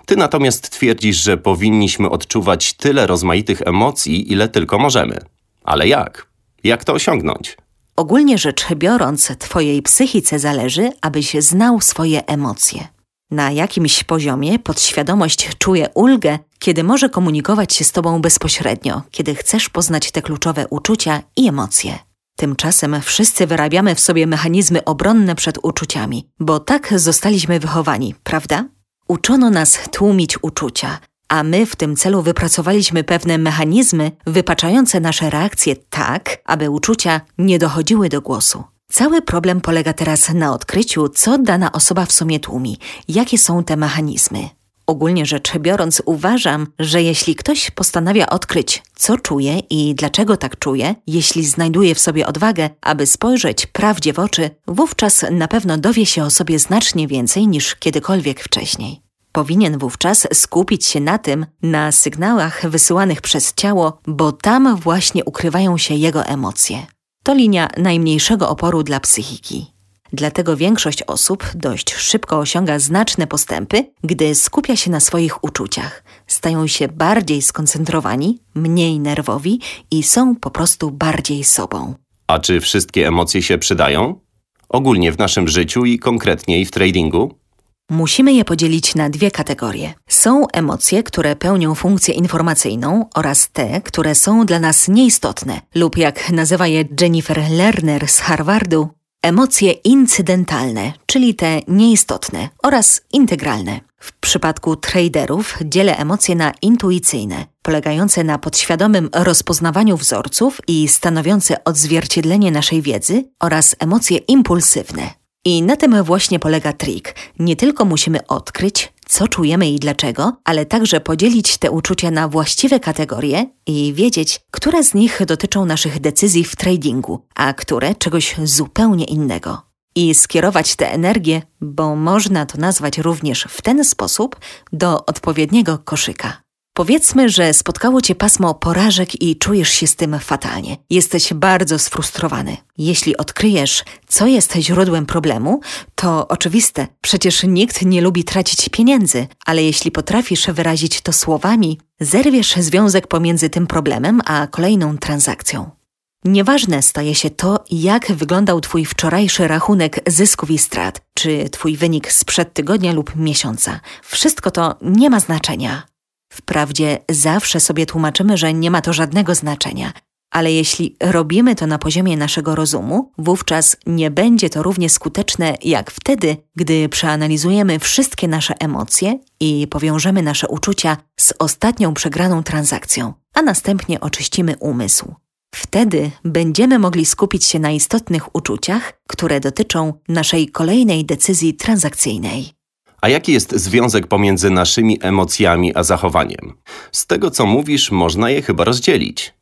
Ty 0.05 0.15
natomiast 0.15 0.69
twierdzisz, 0.69 1.17
że 1.23 1.37
powinniśmy 1.37 2.09
odczuwać 2.09 2.73
tyle 2.73 3.07
rozmaitych 3.07 3.61
emocji, 3.61 4.31
ile 4.31 4.47
tylko 4.47 4.79
możemy. 4.79 5.17
Ale 5.63 5.87
jak? 5.87 6.27
Jak 6.63 6.83
to 6.83 6.93
osiągnąć? 6.93 7.57
Ogólnie 7.95 8.37
rzecz 8.37 8.65
biorąc, 8.75 9.31
Twojej 9.39 9.81
psychice 9.81 10.39
zależy, 10.39 10.89
abyś 11.01 11.33
znał 11.39 11.81
swoje 11.81 12.25
emocje. 12.25 12.87
Na 13.31 13.51
jakimś 13.51 14.03
poziomie 14.03 14.59
podświadomość 14.59 15.49
czuje 15.57 15.89
ulgę, 15.93 16.39
kiedy 16.59 16.83
może 16.83 17.09
komunikować 17.09 17.73
się 17.73 17.83
z 17.83 17.91
Tobą 17.91 18.21
bezpośrednio, 18.21 19.01
kiedy 19.11 19.35
chcesz 19.35 19.69
poznać 19.69 20.11
te 20.11 20.21
kluczowe 20.21 20.67
uczucia 20.67 21.21
i 21.35 21.47
emocje. 21.47 21.99
Tymczasem 22.37 23.01
wszyscy 23.01 23.47
wyrabiamy 23.47 23.95
w 23.95 23.99
sobie 23.99 24.27
mechanizmy 24.27 24.83
obronne 24.83 25.35
przed 25.35 25.57
uczuciami, 25.63 26.27
bo 26.39 26.59
tak 26.59 26.99
zostaliśmy 26.99 27.59
wychowani, 27.59 28.15
prawda? 28.23 28.65
Uczono 29.13 29.49
nas 29.49 29.79
tłumić 29.91 30.43
uczucia, 30.43 30.99
a 31.27 31.43
my 31.43 31.65
w 31.65 31.75
tym 31.75 31.95
celu 31.95 32.21
wypracowaliśmy 32.21 33.03
pewne 33.03 33.37
mechanizmy 33.37 34.11
wypaczające 34.27 34.99
nasze 34.99 35.29
reakcje 35.29 35.75
tak, 35.75 36.37
aby 36.45 36.69
uczucia 36.69 37.21
nie 37.37 37.59
dochodziły 37.59 38.09
do 38.09 38.21
głosu. 38.21 38.63
Cały 38.91 39.21
problem 39.21 39.61
polega 39.61 39.93
teraz 39.93 40.29
na 40.33 40.53
odkryciu, 40.53 41.09
co 41.09 41.37
dana 41.37 41.71
osoba 41.71 42.05
w 42.05 42.11
sumie 42.11 42.39
tłumi, 42.39 42.77
jakie 43.07 43.37
są 43.37 43.63
te 43.63 43.77
mechanizmy. 43.77 44.49
Ogólnie 44.87 45.25
rzecz 45.25 45.57
biorąc, 45.57 46.01
uważam, 46.05 46.67
że 46.79 47.03
jeśli 47.03 47.35
ktoś 47.35 47.71
postanawia 47.71 48.29
odkryć, 48.29 48.83
co 48.95 49.17
czuje 49.17 49.59
i 49.59 49.95
dlaczego 49.95 50.37
tak 50.37 50.59
czuje, 50.59 50.95
jeśli 51.07 51.45
znajduje 51.45 51.95
w 51.95 51.99
sobie 51.99 52.27
odwagę, 52.27 52.69
aby 52.81 53.05
spojrzeć 53.05 53.67
prawdzie 53.67 54.13
w 54.13 54.19
oczy, 54.19 54.49
wówczas 54.67 55.25
na 55.31 55.47
pewno 55.47 55.77
dowie 55.77 56.05
się 56.05 56.23
o 56.23 56.29
sobie 56.29 56.59
znacznie 56.59 57.07
więcej 57.07 57.47
niż 57.47 57.75
kiedykolwiek 57.75 58.43
wcześniej. 58.43 59.02
Powinien 59.33 59.77
wówczas 59.77 60.27
skupić 60.33 60.85
się 60.85 60.99
na 60.99 61.17
tym, 61.17 61.45
na 61.61 61.91
sygnałach 61.91 62.69
wysyłanych 62.69 63.21
przez 63.21 63.53
ciało, 63.53 63.99
bo 64.07 64.31
tam 64.31 64.75
właśnie 64.75 65.25
ukrywają 65.25 65.77
się 65.77 65.95
jego 65.95 66.25
emocje. 66.25 66.85
To 67.23 67.33
linia 67.33 67.69
najmniejszego 67.77 68.49
oporu 68.49 68.83
dla 68.83 68.99
psychiki. 68.99 69.65
Dlatego 70.13 70.57
większość 70.57 71.03
osób 71.03 71.45
dość 71.55 71.93
szybko 71.93 72.39
osiąga 72.39 72.79
znaczne 72.79 73.27
postępy, 73.27 73.85
gdy 74.03 74.35
skupia 74.35 74.75
się 74.75 74.91
na 74.91 74.99
swoich 74.99 75.43
uczuciach. 75.43 76.03
Stają 76.27 76.67
się 76.67 76.87
bardziej 76.87 77.41
skoncentrowani, 77.41 78.39
mniej 78.55 78.99
nerwowi 78.99 79.59
i 79.91 80.03
są 80.03 80.35
po 80.35 80.51
prostu 80.51 80.91
bardziej 80.91 81.43
sobą. 81.43 81.95
A 82.27 82.39
czy 82.39 82.61
wszystkie 82.61 83.07
emocje 83.07 83.41
się 83.41 83.57
przydają? 83.57 84.19
Ogólnie 84.69 85.11
w 85.11 85.17
naszym 85.17 85.47
życiu 85.47 85.85
i 85.85 85.99
konkretniej 85.99 86.65
w 86.65 86.71
tradingu? 86.71 87.42
Musimy 87.89 88.33
je 88.33 88.45
podzielić 88.45 88.95
na 88.95 89.09
dwie 89.09 89.31
kategorie. 89.31 89.93
Są 90.07 90.47
emocje, 90.47 91.03
które 91.03 91.35
pełnią 91.35 91.75
funkcję 91.75 92.13
informacyjną 92.13 93.05
oraz 93.15 93.49
te, 93.49 93.81
które 93.81 94.15
są 94.15 94.45
dla 94.45 94.59
nas 94.59 94.87
nieistotne, 94.87 95.61
lub 95.75 95.97
jak 95.97 96.29
nazywa 96.29 96.67
je 96.67 96.83
Jennifer 97.01 97.41
Lerner 97.51 98.07
z 98.07 98.19
Harvardu, 98.19 98.89
emocje 99.21 99.71
incydentalne, 99.71 100.93
czyli 101.05 101.35
te 101.35 101.59
nieistotne 101.67 102.49
oraz 102.63 103.01
integralne. 103.13 103.79
W 103.99 104.11
przypadku 104.11 104.75
traderów 104.75 105.57
dzielę 105.65 105.97
emocje 105.97 106.35
na 106.35 106.53
intuicyjne, 106.61 107.45
polegające 107.61 108.23
na 108.23 108.37
podświadomym 108.37 109.09
rozpoznawaniu 109.13 109.97
wzorców 109.97 110.61
i 110.67 110.87
stanowiące 110.87 111.63
odzwierciedlenie 111.63 112.51
naszej 112.51 112.81
wiedzy, 112.81 113.23
oraz 113.39 113.75
emocje 113.79 114.17
impulsywne, 114.17 115.09
i 115.45 115.63
na 115.63 115.75
tym 115.75 116.03
właśnie 116.03 116.39
polega 116.39 116.73
trik. 116.73 117.15
Nie 117.39 117.55
tylko 117.55 117.85
musimy 117.85 118.27
odkryć, 118.27 118.93
co 119.07 119.27
czujemy 119.27 119.69
i 119.69 119.79
dlaczego, 119.79 120.33
ale 120.43 120.65
także 120.65 120.99
podzielić 120.99 121.57
te 121.57 121.71
uczucia 121.71 122.11
na 122.11 122.27
właściwe 122.27 122.79
kategorie 122.79 123.45
i 123.67 123.93
wiedzieć, 123.93 124.39
które 124.51 124.83
z 124.83 124.93
nich 124.93 125.21
dotyczą 125.25 125.65
naszych 125.65 125.99
decyzji 125.99 126.43
w 126.43 126.55
tradingu, 126.55 127.25
a 127.35 127.53
które 127.53 127.95
czegoś 127.95 128.35
zupełnie 128.43 129.05
innego. 129.05 129.61
I 129.95 130.15
skierować 130.15 130.75
tę 130.75 130.91
energię, 130.91 131.41
bo 131.61 131.95
można 131.95 132.45
to 132.45 132.57
nazwać 132.57 132.97
również 132.97 133.47
w 133.49 133.61
ten 133.61 133.83
sposób, 133.83 134.35
do 134.73 135.05
odpowiedniego 135.05 135.77
koszyka. 135.77 136.42
Powiedzmy, 136.75 137.29
że 137.29 137.53
spotkało 137.53 138.01
cię 138.01 138.15
pasmo 138.15 138.53
porażek 138.53 139.21
i 139.21 139.35
czujesz 139.35 139.69
się 139.69 139.87
z 139.87 139.95
tym 139.95 140.19
fatalnie. 140.19 140.77
Jesteś 140.89 141.33
bardzo 141.33 141.79
sfrustrowany. 141.79 142.57
Jeśli 142.77 143.17
odkryjesz, 143.17 143.83
co 144.07 144.27
jest 144.27 144.55
źródłem 144.55 145.05
problemu, 145.05 145.59
to 145.95 146.27
oczywiste, 146.27 146.87
przecież 147.01 147.43
nikt 147.43 147.81
nie 147.81 148.01
lubi 148.01 148.23
tracić 148.23 148.69
pieniędzy, 148.69 149.27
ale 149.45 149.63
jeśli 149.63 149.91
potrafisz 149.91 150.47
wyrazić 150.47 151.01
to 151.01 151.13
słowami, 151.13 151.79
zerwiesz 151.99 152.55
związek 152.55 153.07
pomiędzy 153.07 153.49
tym 153.49 153.67
problemem 153.67 154.21
a 154.25 154.47
kolejną 154.47 154.97
transakcją. 154.97 155.69
Nieważne 156.25 156.81
staje 156.81 157.15
się 157.15 157.29
to, 157.29 157.63
jak 157.71 158.11
wyglądał 158.11 158.61
Twój 158.61 158.85
wczorajszy 158.85 159.47
rachunek 159.47 159.99
zysków 160.07 160.51
i 160.51 160.57
strat, 160.57 161.01
czy 161.13 161.49
Twój 161.49 161.77
wynik 161.77 162.11
sprzed 162.11 162.53
tygodnia 162.53 162.93
lub 162.93 163.15
miesiąca. 163.15 163.79
Wszystko 164.03 164.51
to 164.51 164.75
nie 164.81 165.09
ma 165.09 165.19
znaczenia. 165.19 165.92
Wprawdzie 166.33 166.99
zawsze 167.11 167.59
sobie 167.59 167.85
tłumaczymy, 167.85 168.37
że 168.37 168.53
nie 168.53 168.71
ma 168.71 168.81
to 168.81 168.93
żadnego 168.93 169.35
znaczenia, 169.35 169.93
ale 170.31 170.51
jeśli 170.51 170.95
robimy 170.99 171.55
to 171.55 171.67
na 171.67 171.77
poziomie 171.77 172.17
naszego 172.17 172.55
rozumu, 172.55 173.11
wówczas 173.17 173.77
nie 173.85 174.11
będzie 174.11 174.49
to 174.49 174.63
równie 174.63 174.89
skuteczne 174.89 175.55
jak 175.63 175.91
wtedy, 175.91 176.37
gdy 176.55 176.89
przeanalizujemy 176.89 177.79
wszystkie 177.79 178.27
nasze 178.27 178.53
emocje 178.59 179.19
i 179.39 179.67
powiążemy 179.67 180.21
nasze 180.21 180.47
uczucia 180.47 180.97
z 181.19 181.33
ostatnią 181.39 181.93
przegraną 181.93 182.43
transakcją, 182.43 183.13
a 183.33 183.41
następnie 183.41 183.99
oczyścimy 183.99 184.55
umysł. 184.59 185.15
Wtedy 185.55 186.11
będziemy 186.23 186.79
mogli 186.79 187.05
skupić 187.05 187.45
się 187.45 187.59
na 187.59 187.71
istotnych 187.71 188.35
uczuciach, 188.35 188.93
które 189.07 189.39
dotyczą 189.39 189.93
naszej 190.07 190.47
kolejnej 190.47 191.05
decyzji 191.05 191.53
transakcyjnej. 191.53 192.62
A 193.03 193.09
jaki 193.09 193.33
jest 193.33 193.51
związek 193.55 194.07
pomiędzy 194.07 194.49
naszymi 194.49 194.99
emocjami 195.01 195.75
a 195.75 195.83
zachowaniem? 195.83 196.53
Z 196.91 197.05
tego 197.05 197.31
co 197.31 197.45
mówisz, 197.45 197.91
można 197.91 198.29
je 198.29 198.41
chyba 198.41 198.63
rozdzielić. 198.63 199.33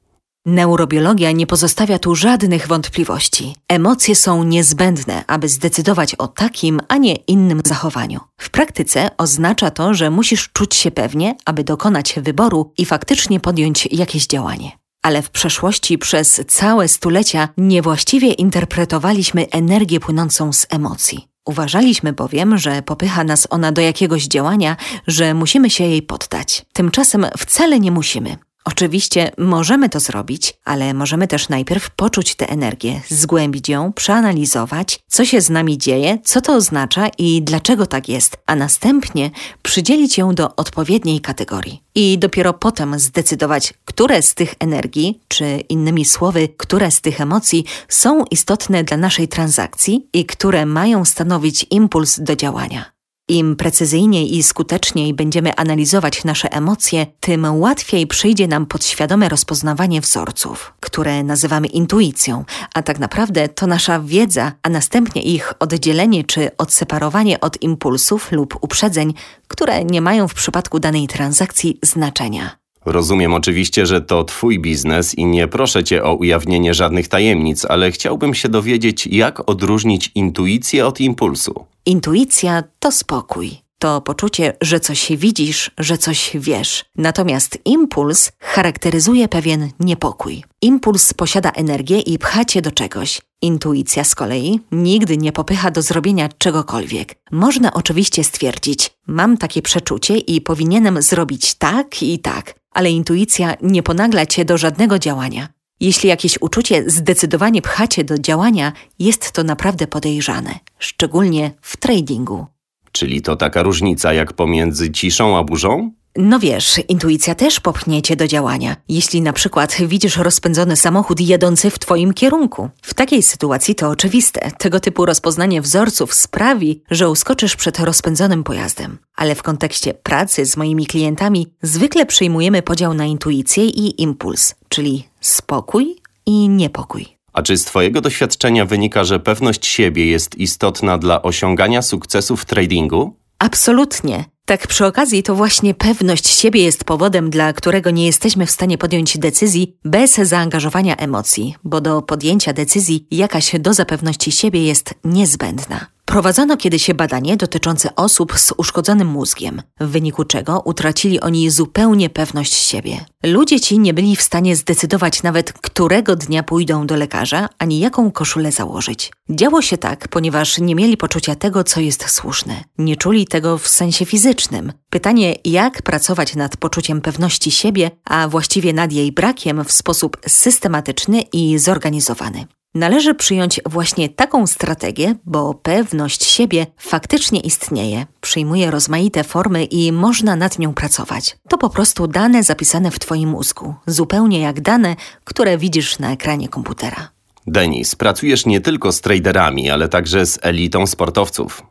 Neurobiologia 0.45 1.31
nie 1.31 1.47
pozostawia 1.47 1.99
tu 1.99 2.15
żadnych 2.15 2.67
wątpliwości. 2.67 3.55
Emocje 3.67 4.15
są 4.15 4.43
niezbędne, 4.43 5.23
aby 5.27 5.49
zdecydować 5.49 6.15
o 6.15 6.27
takim, 6.27 6.79
a 6.87 6.97
nie 6.97 7.15
innym 7.15 7.61
zachowaniu. 7.65 8.19
W 8.37 8.49
praktyce 8.49 9.09
oznacza 9.17 9.71
to, 9.71 9.93
że 9.93 10.09
musisz 10.09 10.49
czuć 10.53 10.75
się 10.75 10.91
pewnie, 10.91 11.35
aby 11.45 11.63
dokonać 11.63 12.15
wyboru 12.17 12.73
i 12.77 12.85
faktycznie 12.85 13.39
podjąć 13.39 13.87
jakieś 13.91 14.27
działanie. 14.27 14.71
Ale 15.03 15.21
w 15.21 15.29
przeszłości 15.29 15.97
przez 15.97 16.41
całe 16.47 16.87
stulecia 16.87 17.49
niewłaściwie 17.57 18.31
interpretowaliśmy 18.31 19.45
energię 19.49 19.99
płynącą 19.99 20.53
z 20.53 20.67
emocji. 20.69 21.30
Uważaliśmy 21.45 22.13
bowiem, 22.13 22.57
że 22.57 22.81
popycha 22.81 23.23
nas 23.23 23.47
ona 23.49 23.71
do 23.71 23.81
jakiegoś 23.81 24.27
działania, 24.27 24.77
że 25.07 25.33
musimy 25.33 25.69
się 25.69 25.83
jej 25.83 26.01
poddać. 26.01 26.65
Tymczasem 26.73 27.25
wcale 27.37 27.79
nie 27.79 27.91
musimy. 27.91 28.37
Oczywiście 28.65 29.31
możemy 29.37 29.89
to 29.89 29.99
zrobić, 29.99 30.53
ale 30.65 30.93
możemy 30.93 31.27
też 31.27 31.49
najpierw 31.49 31.89
poczuć 31.89 32.35
tę 32.35 32.49
energię, 32.49 33.01
zgłębić 33.09 33.69
ją, 33.69 33.93
przeanalizować, 33.93 34.99
co 35.07 35.25
się 35.25 35.41
z 35.41 35.49
nami 35.49 35.77
dzieje, 35.77 36.17
co 36.23 36.41
to 36.41 36.55
oznacza 36.55 37.07
i 37.17 37.41
dlaczego 37.41 37.85
tak 37.85 38.09
jest, 38.09 38.37
a 38.45 38.55
następnie 38.55 39.31
przydzielić 39.61 40.17
ją 40.17 40.35
do 40.35 40.55
odpowiedniej 40.55 41.21
kategorii. 41.21 41.83
I 41.95 42.17
dopiero 42.17 42.53
potem 42.53 42.99
zdecydować, 42.99 43.73
które 43.85 44.21
z 44.21 44.33
tych 44.33 44.55
energii, 44.59 45.19
czy 45.27 45.45
innymi 45.69 46.05
słowy, 46.05 46.49
które 46.57 46.91
z 46.91 47.01
tych 47.01 47.21
emocji 47.21 47.65
są 47.87 48.25
istotne 48.31 48.83
dla 48.83 48.97
naszej 48.97 49.27
transakcji 49.27 50.07
i 50.13 50.25
które 50.25 50.65
mają 50.65 51.05
stanowić 51.05 51.65
impuls 51.69 52.19
do 52.19 52.35
działania. 52.35 53.00
Im 53.31 53.55
precyzyjniej 53.55 54.37
i 54.37 54.43
skuteczniej 54.43 55.13
będziemy 55.13 55.55
analizować 55.55 56.23
nasze 56.23 56.51
emocje, 56.51 57.07
tym 57.19 57.59
łatwiej 57.59 58.07
przyjdzie 58.07 58.47
nam 58.47 58.65
podświadome 58.65 59.29
rozpoznawanie 59.29 60.01
wzorców, 60.01 60.73
które 60.79 61.23
nazywamy 61.23 61.67
intuicją, 61.67 62.45
a 62.73 62.81
tak 62.81 62.99
naprawdę 62.99 63.49
to 63.49 63.67
nasza 63.67 63.99
wiedza, 63.99 64.51
a 64.63 64.69
następnie 64.69 65.21
ich 65.21 65.53
oddzielenie 65.59 66.23
czy 66.23 66.57
odseparowanie 66.57 67.39
od 67.39 67.61
impulsów 67.61 68.31
lub 68.31 68.57
uprzedzeń, 68.61 69.13
które 69.47 69.85
nie 69.85 70.01
mają 70.01 70.27
w 70.27 70.33
przypadku 70.33 70.79
danej 70.79 71.07
transakcji 71.07 71.79
znaczenia. 71.83 72.60
Rozumiem 72.85 73.33
oczywiście, 73.33 73.85
że 73.85 74.01
to 74.01 74.23
Twój 74.23 74.59
biznes 74.59 75.17
i 75.17 75.25
nie 75.25 75.47
proszę 75.47 75.83
Cię 75.83 76.03
o 76.03 76.13
ujawnienie 76.13 76.73
żadnych 76.73 77.07
tajemnic, 77.07 77.65
ale 77.65 77.91
chciałbym 77.91 78.33
się 78.33 78.49
dowiedzieć, 78.49 79.07
jak 79.07 79.49
odróżnić 79.49 80.11
intuicję 80.15 80.87
od 80.87 80.99
impulsu. 80.99 81.65
Intuicja 81.85 82.63
to 82.79 82.91
spokój. 82.91 83.51
To 83.79 84.01
poczucie, 84.01 84.53
że 84.61 84.79
coś 84.79 85.11
widzisz, 85.17 85.71
że 85.77 85.97
coś 85.97 86.31
wiesz. 86.35 86.85
Natomiast 86.97 87.59
impuls 87.65 88.31
charakteryzuje 88.39 89.27
pewien 89.27 89.69
niepokój. 89.79 90.43
Impuls 90.61 91.13
posiada 91.13 91.51
energię 91.51 91.99
i 91.99 92.19
pcha 92.19 92.45
cię 92.45 92.61
do 92.61 92.71
czegoś. 92.71 93.21
Intuicja 93.41 94.03
z 94.03 94.15
kolei 94.15 94.59
nigdy 94.71 95.17
nie 95.17 95.31
popycha 95.31 95.71
do 95.71 95.81
zrobienia 95.81 96.29
czegokolwiek. 96.37 97.15
Można 97.31 97.73
oczywiście 97.73 98.23
stwierdzić, 98.23 98.91
mam 99.07 99.37
takie 99.37 99.61
przeczucie 99.61 100.17
i 100.17 100.41
powinienem 100.41 101.01
zrobić 101.01 101.53
tak 101.53 102.03
i 102.03 102.19
tak, 102.19 102.60
ale 102.71 102.91
intuicja 102.91 103.53
nie 103.61 103.83
ponagla 103.83 104.25
cię 104.25 104.45
do 104.45 104.57
żadnego 104.57 104.99
działania. 104.99 105.47
Jeśli 105.79 106.09
jakieś 106.09 106.37
uczucie 106.41 106.83
zdecydowanie 106.89 107.61
pchacie 107.61 108.03
do 108.03 108.19
działania, 108.19 108.73
jest 108.99 109.31
to 109.31 109.43
naprawdę 109.43 109.87
podejrzane, 109.87 110.59
szczególnie 110.79 111.51
w 111.61 111.77
tradingu. 111.77 112.45
Czyli 112.91 113.21
to 113.21 113.35
taka 113.35 113.63
różnica 113.63 114.13
jak 114.13 114.33
pomiędzy 114.33 114.91
ciszą 114.91 115.37
a 115.37 115.43
burzą? 115.43 115.91
No 116.15 116.39
wiesz, 116.39 116.81
intuicja 116.87 117.35
też 117.35 117.59
popchnie 117.59 118.01
cię 118.01 118.15
do 118.15 118.27
działania. 118.27 118.75
Jeśli 118.89 119.21
na 119.21 119.33
przykład 119.33 119.77
widzisz 119.87 120.17
rozpędzony 120.17 120.75
samochód 120.75 121.21
jadący 121.21 121.69
w 121.69 121.79
twoim 121.79 122.13
kierunku. 122.13 122.69
W 122.81 122.93
takiej 122.93 123.23
sytuacji 123.23 123.75
to 123.75 123.89
oczywiste. 123.89 124.51
Tego 124.57 124.79
typu 124.79 125.05
rozpoznanie 125.05 125.61
wzorców 125.61 126.13
sprawi, 126.13 126.83
że 126.91 127.09
uskoczysz 127.09 127.55
przed 127.55 127.79
rozpędzonym 127.79 128.43
pojazdem. 128.43 128.97
Ale 129.15 129.35
w 129.35 129.43
kontekście 129.43 129.93
pracy 129.93 130.45
z 130.45 130.57
moimi 130.57 130.85
klientami 130.85 131.47
zwykle 131.61 132.05
przyjmujemy 132.05 132.61
podział 132.61 132.93
na 132.93 133.05
intuicję 133.05 133.65
i 133.65 134.01
impuls, 134.01 134.55
czyli 134.69 135.07
spokój 135.21 135.95
i 136.25 136.49
niepokój. 136.49 137.05
A 137.33 137.41
czy 137.41 137.57
z 137.57 137.65
Twojego 137.65 138.01
doświadczenia 138.01 138.65
wynika, 138.65 139.03
że 139.03 139.19
pewność 139.19 139.65
siebie 139.65 140.05
jest 140.05 140.35
istotna 140.35 140.97
dla 140.97 141.21
osiągania 141.21 141.81
sukcesu 141.81 142.37
w 142.37 142.45
tradingu? 142.45 143.20
Absolutnie. 143.41 144.25
Tak 144.45 144.67
przy 144.67 144.85
okazji 144.85 145.23
to 145.23 145.35
właśnie 145.35 145.73
pewność 145.73 146.27
siebie 146.27 146.63
jest 146.63 146.83
powodem, 146.83 147.29
dla 147.29 147.53
którego 147.53 147.89
nie 147.89 148.05
jesteśmy 148.05 148.45
w 148.45 148.51
stanie 148.51 148.77
podjąć 148.77 149.17
decyzji 149.17 149.77
bez 149.85 150.15
zaangażowania 150.15 150.95
emocji, 150.95 151.55
bo 151.63 151.81
do 151.81 152.01
podjęcia 152.01 152.53
decyzji 152.53 153.07
jakaś 153.11 153.51
doza 153.59 153.85
pewności 153.85 154.31
siebie 154.31 154.65
jest 154.65 154.93
niezbędna. 155.03 155.85
Prowadzono 156.11 156.57
kiedyś 156.57 156.93
badanie 156.93 157.37
dotyczące 157.37 157.95
osób 157.95 158.39
z 158.39 158.53
uszkodzonym 158.57 159.07
mózgiem, 159.07 159.61
w 159.79 159.87
wyniku 159.87 160.23
czego 160.23 160.59
utracili 160.59 161.19
oni 161.19 161.49
zupełnie 161.49 162.09
pewność 162.09 162.53
siebie. 162.53 163.05
Ludzie 163.23 163.59
ci 163.59 163.79
nie 163.79 163.93
byli 163.93 164.15
w 164.15 164.21
stanie 164.21 164.55
zdecydować 164.55 165.23
nawet, 165.23 165.53
którego 165.53 166.15
dnia 166.15 166.43
pójdą 166.43 166.87
do 166.87 166.95
lekarza, 166.95 167.49
ani 167.59 167.79
jaką 167.79 168.11
koszulę 168.11 168.51
założyć. 168.51 169.11
Działo 169.29 169.61
się 169.61 169.77
tak, 169.77 170.07
ponieważ 170.07 170.59
nie 170.59 170.75
mieli 170.75 170.97
poczucia 170.97 171.35
tego, 171.35 171.63
co 171.63 171.79
jest 171.79 172.09
słuszne. 172.09 172.63
Nie 172.77 172.95
czuli 172.95 173.27
tego 173.27 173.57
w 173.57 173.67
sensie 173.67 174.05
fizycznym. 174.05 174.73
Pytanie, 174.89 175.35
jak 175.45 175.81
pracować 175.81 176.35
nad 176.35 176.57
poczuciem 176.57 177.01
pewności 177.01 177.51
siebie, 177.51 177.91
a 178.05 178.27
właściwie 178.27 178.73
nad 178.73 178.91
jej 178.91 179.11
brakiem 179.11 179.63
w 179.63 179.71
sposób 179.71 180.17
systematyczny 180.27 181.21
i 181.21 181.59
zorganizowany. 181.59 182.45
Należy 182.75 183.15
przyjąć 183.15 183.59
właśnie 183.65 184.09
taką 184.09 184.47
strategię, 184.47 185.15
bo 185.25 185.53
pewność 185.53 186.23
siebie 186.23 186.65
faktycznie 186.77 187.39
istnieje, 187.39 188.05
przyjmuje 188.21 188.71
rozmaite 188.71 189.23
formy 189.23 189.65
i 189.65 189.91
można 189.91 190.35
nad 190.35 190.59
nią 190.59 190.73
pracować. 190.73 191.37
To 191.49 191.57
po 191.57 191.69
prostu 191.69 192.07
dane 192.07 192.43
zapisane 192.43 192.91
w 192.91 192.99
Twoim 192.99 193.29
mózgu, 193.29 193.75
zupełnie 193.87 194.39
jak 194.39 194.61
dane, 194.61 194.95
które 195.23 195.57
widzisz 195.57 195.99
na 195.99 196.11
ekranie 196.11 196.49
komputera. 196.49 197.09
Denis, 197.47 197.95
pracujesz 197.95 198.45
nie 198.45 198.61
tylko 198.61 198.91
z 198.91 199.01
traderami, 199.01 199.69
ale 199.69 199.87
także 199.89 200.25
z 200.25 200.39
elitą 200.41 200.87
sportowców. 200.87 201.63